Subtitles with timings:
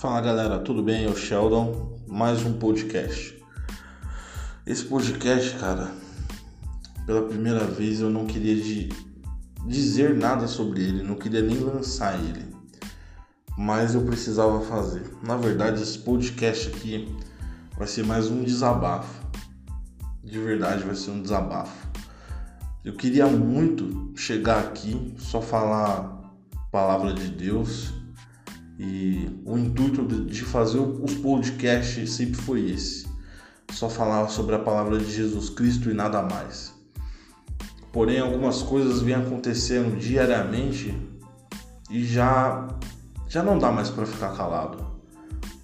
[0.00, 1.04] Fala galera, tudo bem?
[1.04, 3.38] Eu Sheldon, mais um podcast.
[4.66, 5.92] Esse podcast, cara,
[7.04, 8.88] pela primeira vez eu não queria de
[9.66, 12.46] dizer nada sobre ele, não queria nem lançar ele,
[13.58, 15.02] mas eu precisava fazer.
[15.22, 17.14] Na verdade, esse podcast aqui
[17.76, 19.22] vai ser mais um desabafo.
[20.24, 21.76] De verdade, vai ser um desabafo.
[22.82, 26.32] Eu queria muito chegar aqui, só falar
[26.72, 27.99] palavra de Deus
[28.82, 33.06] e o intuito de fazer os podcasts sempre foi esse:
[33.70, 36.72] só falar sobre a palavra de Jesus Cristo e nada mais.
[37.92, 40.96] Porém, algumas coisas vêm acontecendo diariamente
[41.90, 42.68] e já
[43.28, 44.82] já não dá mais para ficar calado.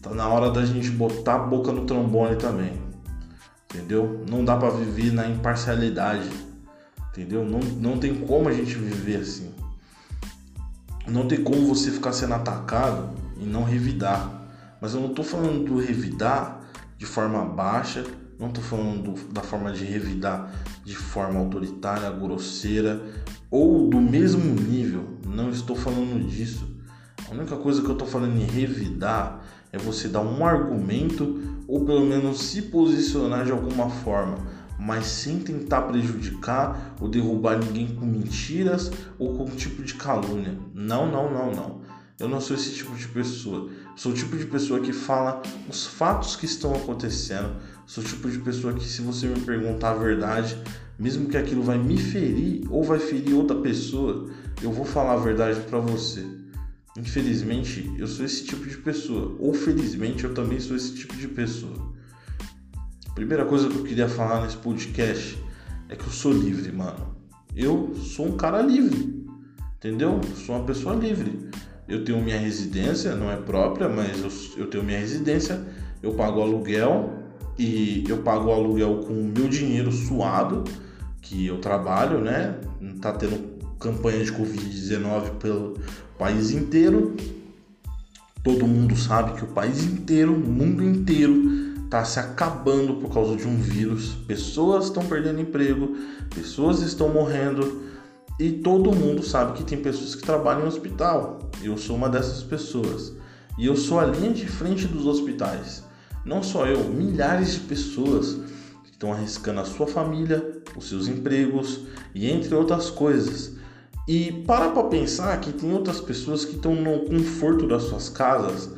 [0.03, 2.79] Tá na hora da gente botar a boca no trombone também.
[3.73, 4.27] Entendeu?
[4.29, 6.29] Não dá para viver na imparcialidade.
[7.11, 7.47] Entendeu?
[7.47, 9.55] Não, não tem como a gente viver assim.
[11.09, 14.29] Não tem como você ficar sendo atacado e não revidar.
[14.81, 16.61] Mas eu não estou falando do revidar
[16.99, 18.05] de forma baixa,
[18.39, 20.51] não estou falando do, da forma de revidar
[20.85, 23.01] de forma autoritária, grosseira
[23.51, 25.19] ou do mesmo nível.
[25.25, 26.67] Não estou falando disso.
[27.31, 31.85] A única coisa que eu estou falando em revidar é você dar um argumento ou
[31.85, 34.39] pelo menos se posicionar de alguma forma
[34.79, 40.59] mas sem tentar prejudicar ou derrubar ninguém com mentiras ou com um tipo de calúnia.
[40.75, 41.81] Não, não, não, não.
[42.19, 43.69] Eu não sou esse tipo de pessoa.
[43.95, 47.57] Sou o tipo de pessoa que fala os fatos que estão acontecendo.
[47.85, 50.57] Sou o tipo de pessoa que, se você me perguntar a verdade,
[50.99, 54.31] mesmo que aquilo vai me ferir ou vai ferir outra pessoa,
[54.63, 56.25] eu vou falar a verdade para você.
[56.97, 59.37] Infelizmente, eu sou esse tipo de pessoa.
[59.39, 61.95] Ou felizmente, eu também sou esse tipo de pessoa.
[63.17, 65.43] Primeira coisa que eu queria falar nesse podcast
[65.89, 67.17] é que eu sou livre, mano.
[67.57, 69.27] Eu sou um cara livre,
[69.79, 70.21] entendeu?
[70.45, 71.49] Sou uma pessoa livre.
[71.89, 75.65] Eu tenho minha residência, não é própria, mas eu, eu tenho minha residência,
[76.03, 77.11] eu pago aluguel
[77.59, 80.65] e eu pago aluguel com o meu dinheiro suado,
[81.23, 82.61] que eu trabalho, né?
[83.01, 85.81] Tá tendo campanha de Covid-19 pelo
[86.19, 87.17] país inteiro.
[88.45, 93.37] Todo mundo sabe que o país inteiro, o mundo inteiro, está se acabando por causa
[93.37, 94.15] de um vírus.
[94.27, 95.97] Pessoas estão perdendo emprego,
[96.35, 97.83] pessoas estão morrendo
[98.39, 101.39] e todo mundo sabe que tem pessoas que trabalham em hospital.
[101.63, 103.15] Eu sou uma dessas pessoas
[103.57, 105.85] e eu sou a linha de frente dos hospitais.
[106.25, 108.37] Não só eu, milhares de pessoas
[108.85, 111.83] estão arriscando a sua família, os seus empregos
[112.15, 113.55] e entre outras coisas.
[114.09, 118.71] E para para pensar que tem outras pessoas que estão no conforto das suas casas,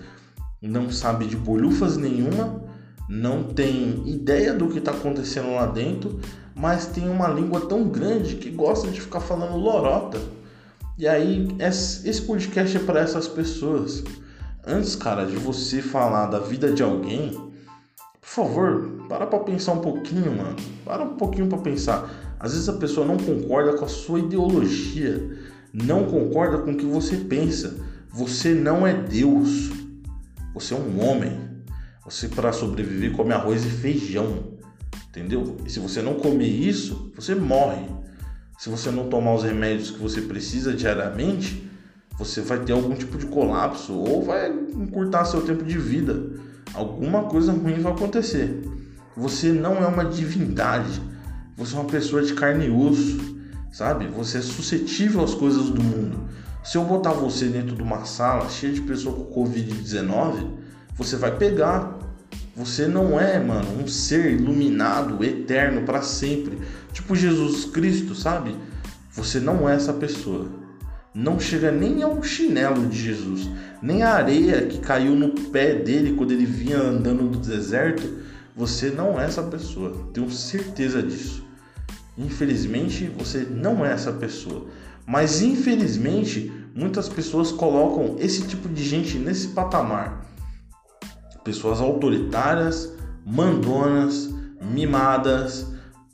[0.61, 2.68] não sabe de bolhufas nenhuma
[3.09, 6.21] não tem ideia do que está acontecendo lá dentro,
[6.55, 10.21] mas tem uma língua tão grande que gosta de ficar falando lorota.
[10.99, 14.03] E aí, esse podcast é para essas pessoas.
[14.67, 17.31] Antes, cara, de você falar da vida de alguém,
[18.21, 20.57] por favor, para para pensar um pouquinho, mano.
[20.85, 22.37] Para um pouquinho para pensar.
[22.39, 25.39] Às vezes a pessoa não concorda com a sua ideologia,
[25.73, 27.77] não concorda com o que você pensa.
[28.11, 29.71] Você não é Deus.
[30.53, 31.48] Você é um homem.
[32.09, 34.55] Você, para sobreviver, come arroz e feijão.
[35.11, 35.59] Entendeu?
[35.67, 37.85] E se você não comer isso, você morre.
[38.59, 41.71] Se você não tomar os remédios que você precisa diariamente,
[42.19, 46.31] você vai ter algum tipo de colapso ou vai encurtar seu tempo de vida.
[46.73, 48.59] Alguma coisa ruim vai acontecer.
[49.15, 51.03] Você não é uma divindade.
[51.59, 53.19] Você é uma pessoa de carne e osso,
[53.71, 54.07] sabe?
[54.07, 56.27] Você é suscetível às coisas do mundo.
[56.65, 60.57] Se eu botar você dentro de uma sala cheia de pessoas com Covid-19,
[60.97, 61.98] você vai pegar.
[62.59, 66.59] Você não é, mano, um ser iluminado, eterno para sempre,
[66.93, 68.53] tipo Jesus Cristo, sabe?
[69.13, 70.49] Você não é essa pessoa.
[71.15, 73.49] Não chega nem ao chinelo de Jesus,
[73.81, 78.13] nem a areia que caiu no pé dele quando ele vinha andando no deserto.
[78.57, 81.47] Você não é essa pessoa, tenho certeza disso.
[82.19, 84.67] Infelizmente, você não é essa pessoa.
[85.07, 90.28] Mas infelizmente, muitas pessoas colocam esse tipo de gente nesse patamar
[91.49, 92.93] pessoas autoritárias,
[93.25, 94.29] mandonas,
[94.61, 95.67] mimadas,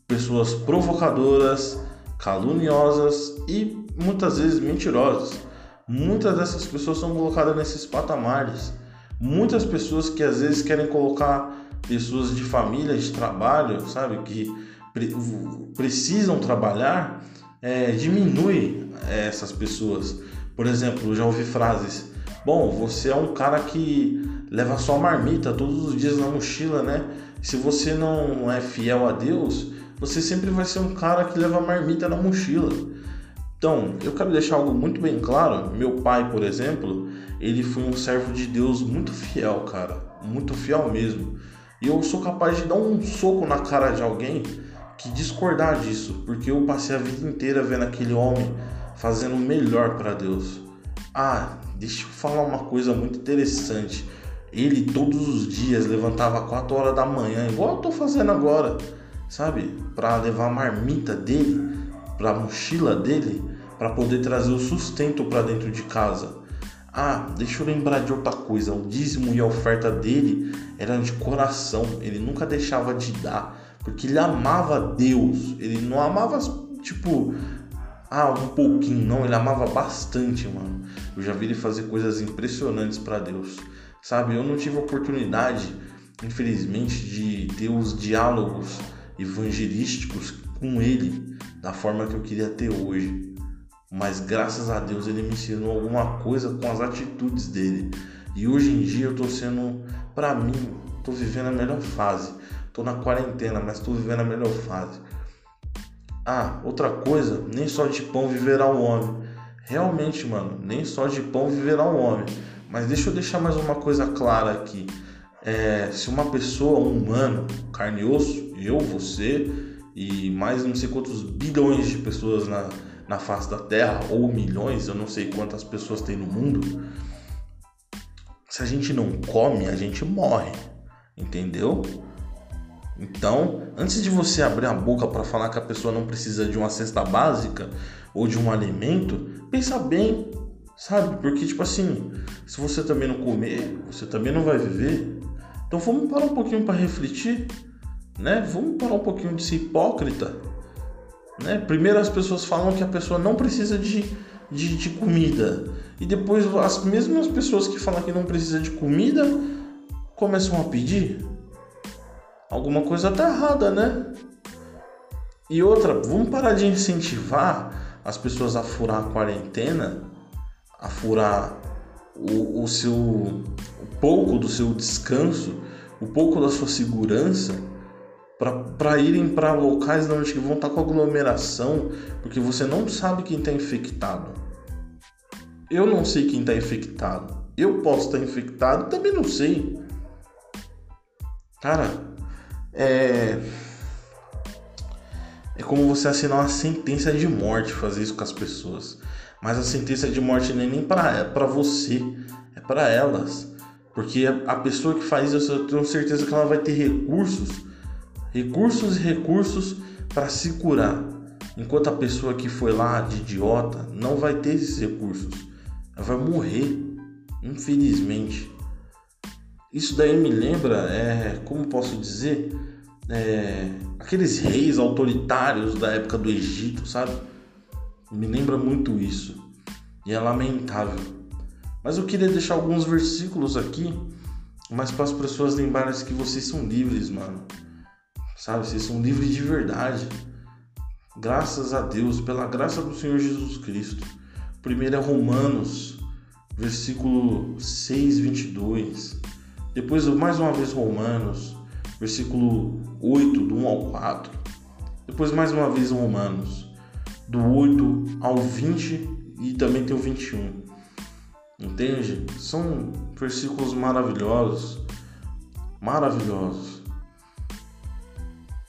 [0.06, 1.76] pessoas provocadoras,
[2.20, 5.40] caluniosas e muitas vezes mentirosas.
[5.88, 8.72] Muitas dessas pessoas são colocadas nesses patamares.
[9.20, 11.52] Muitas pessoas que às vezes querem colocar
[11.88, 14.48] pessoas de família, de trabalho, sabe, que
[14.92, 15.12] pre
[15.76, 17.24] precisam trabalhar,
[17.60, 20.14] é, diminui essas pessoas.
[20.54, 22.13] Por exemplo, já ouvi frases:
[22.44, 27.02] Bom, você é um cara que leva só marmita todos os dias na mochila, né?
[27.40, 31.60] Se você não é fiel a Deus, você sempre vai ser um cara que leva
[31.60, 32.70] marmita na mochila.
[33.56, 35.74] Então, eu quero deixar algo muito bem claro.
[35.74, 37.08] Meu pai, por exemplo,
[37.40, 41.38] ele foi um servo de Deus muito fiel, cara, muito fiel mesmo.
[41.80, 44.42] E eu sou capaz de dar um soco na cara de alguém
[44.98, 48.54] que discordar disso, porque eu passei a vida inteira vendo aquele homem
[48.96, 50.60] fazendo o melhor para Deus.
[51.14, 54.08] Ah, deixa eu falar uma coisa muito interessante.
[54.52, 58.78] Ele todos os dias levantava 4 horas da manhã, igual eu tô fazendo agora,
[59.28, 59.62] sabe?
[59.96, 61.60] Para levar a marmita dele,
[62.16, 63.42] para a mochila dele,
[63.78, 66.36] para poder trazer o sustento para dentro de casa.
[66.92, 68.72] Ah, deixa eu lembrar de outra coisa.
[68.72, 71.84] O dízimo e a oferta dele eram de coração.
[72.00, 75.56] Ele nunca deixava de dar, porque ele amava Deus.
[75.58, 76.38] Ele não amava
[76.80, 77.34] tipo
[78.16, 80.82] ah, um pouquinho, não, ele amava bastante, mano.
[81.16, 83.58] Eu já vi ele fazer coisas impressionantes para Deus.
[84.00, 85.74] Sabe, eu não tive oportunidade,
[86.22, 88.78] infelizmente, de ter os diálogos
[89.18, 93.34] evangelísticos com ele da forma que eu queria ter hoje.
[93.90, 97.90] Mas graças a Deus ele me ensinou alguma coisa com as atitudes dele.
[98.36, 99.84] E hoje em dia eu tô sendo,
[100.14, 100.54] para mim,
[101.02, 102.32] tô vivendo a melhor fase.
[102.72, 105.00] Tô na quarentena, mas tô vivendo a melhor fase.
[106.24, 109.24] Ah, outra coisa, nem só de pão viverá o homem.
[109.64, 112.26] Realmente, mano, nem só de pão viverá o homem.
[112.70, 114.86] Mas deixa eu deixar mais uma coisa clara aqui.
[115.42, 119.50] É, se uma pessoa, um humano, carne e osso, eu, você
[119.94, 122.68] e mais não sei quantos bilhões de pessoas na,
[123.06, 126.82] na face da Terra, ou milhões, eu não sei quantas pessoas tem no mundo,
[128.48, 130.52] se a gente não come, a gente morre,
[131.16, 131.82] entendeu?
[132.98, 136.56] Então, antes de você abrir a boca para falar que a pessoa não precisa de
[136.56, 137.68] uma cesta básica
[138.14, 140.30] ou de um alimento, pensa bem
[140.76, 141.16] Sabe?
[141.18, 142.10] Porque, tipo assim,
[142.46, 145.20] se você também não comer, você também não vai viver.
[145.66, 147.46] Então vamos parar um pouquinho para refletir,
[148.18, 148.46] né?
[148.52, 150.34] Vamos parar um pouquinho de ser hipócrita.
[151.42, 151.58] Né?
[151.58, 154.04] Primeiro as pessoas falam que a pessoa não precisa de,
[154.50, 155.64] de, de comida.
[156.00, 159.24] E depois as mesmas pessoas que falam que não precisa de comida
[160.16, 161.24] começam a pedir.
[162.54, 164.12] Alguma coisa tá errada, né?
[165.50, 170.04] E outra, vamos parar de incentivar as pessoas a furar a quarentena
[170.78, 171.58] a furar
[172.14, 175.60] o, o seu o pouco do seu descanso,
[176.00, 177.54] o pouco da sua segurança
[178.78, 181.90] para irem para locais onde vão estar tá com aglomeração,
[182.22, 184.30] porque você não sabe quem está infectado.
[185.68, 187.36] Eu não sei quem está infectado.
[187.56, 189.76] Eu posso estar tá infectado, também não sei.
[191.60, 192.13] Cara,
[192.74, 193.40] é
[195.56, 198.98] é como você assinar uma sentença de morte fazer isso com as pessoas.
[199.40, 202.02] Mas a sentença de morte nem nem para você,
[202.56, 203.52] é para elas.
[203.94, 207.64] Porque a pessoa que faz isso, eu tenho certeza que ela vai ter recursos,
[208.32, 209.76] recursos e recursos
[210.12, 211.04] para se curar.
[211.56, 215.46] Enquanto a pessoa que foi lá de idiota não vai ter esses recursos.
[215.96, 216.76] Ela vai morrer,
[217.40, 218.50] infelizmente.
[219.74, 222.56] Isso daí me lembra, é, como posso dizer,
[223.08, 223.68] é,
[223.98, 227.10] aqueles reis autoritários da época do Egito, sabe?
[228.12, 229.34] Me lembra muito isso.
[230.06, 231.00] E é lamentável.
[231.82, 233.92] Mas eu queria deixar alguns versículos aqui,
[234.70, 237.44] mas para as pessoas lembrarem que vocês são livres, mano.
[238.36, 238.68] Sabe?
[238.68, 240.06] Vocês são livres de verdade.
[241.16, 244.06] Graças a Deus, pela graça do Senhor Jesus Cristo.
[244.62, 245.98] Primeiro é Romanos,
[246.56, 249.33] versículo 6, 22.
[249.74, 251.56] Depois, mais uma vez, Romanos,
[251.98, 254.32] versículo 8, do 1 ao 4.
[255.08, 256.70] Depois, mais uma vez, Romanos,
[257.28, 260.62] do 8 ao 20 e também tem o 21.
[261.58, 262.24] Entende?
[262.38, 264.80] São versículos maravilhosos.
[265.80, 266.82] Maravilhosos.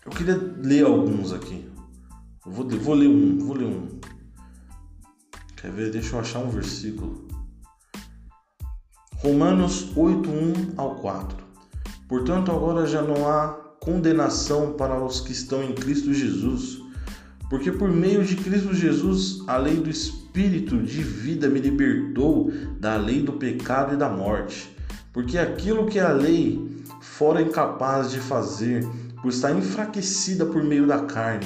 [0.03, 1.69] Eu queria ler alguns aqui.
[2.45, 3.99] Eu vou, vou ler um, vou ler um.
[5.55, 5.91] Quer ver?
[5.91, 7.24] Deixa eu achar um versículo.
[9.25, 11.37] Romanos 8, 1 ao 4.
[12.07, 13.49] Portanto, agora já não há
[13.81, 16.85] condenação para os que estão em Cristo Jesus
[17.49, 22.97] porque por meio de Cristo Jesus, a lei do Espírito de vida me libertou da
[22.97, 24.75] lei do pecado e da morte.
[25.13, 28.85] Porque aquilo que a lei fora incapaz de fazer,
[29.21, 31.45] por estar enfraquecida por meio da carne,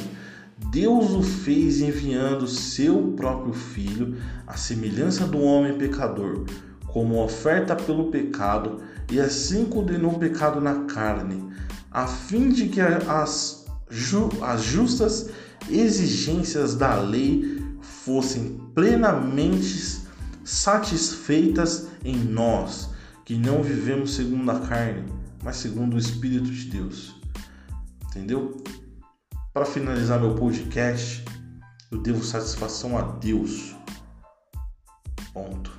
[0.71, 4.15] Deus o fez enviando seu próprio Filho,
[4.47, 6.45] à semelhança do homem pecador,
[6.93, 8.81] como oferta pelo pecado,
[9.11, 11.49] e assim condenou o pecado na carne,
[11.91, 13.65] a fim de que as,
[14.41, 15.29] as justas
[15.69, 20.01] exigências da lei fossem plenamente
[20.43, 22.89] satisfeitas em nós,
[23.25, 25.05] que não vivemos segundo a carne,
[25.43, 27.15] mas segundo o Espírito de Deus.
[28.07, 28.57] Entendeu?
[29.53, 31.23] Para finalizar meu podcast,
[31.91, 33.75] Eu devo satisfação a Deus.
[35.33, 35.78] Ponto.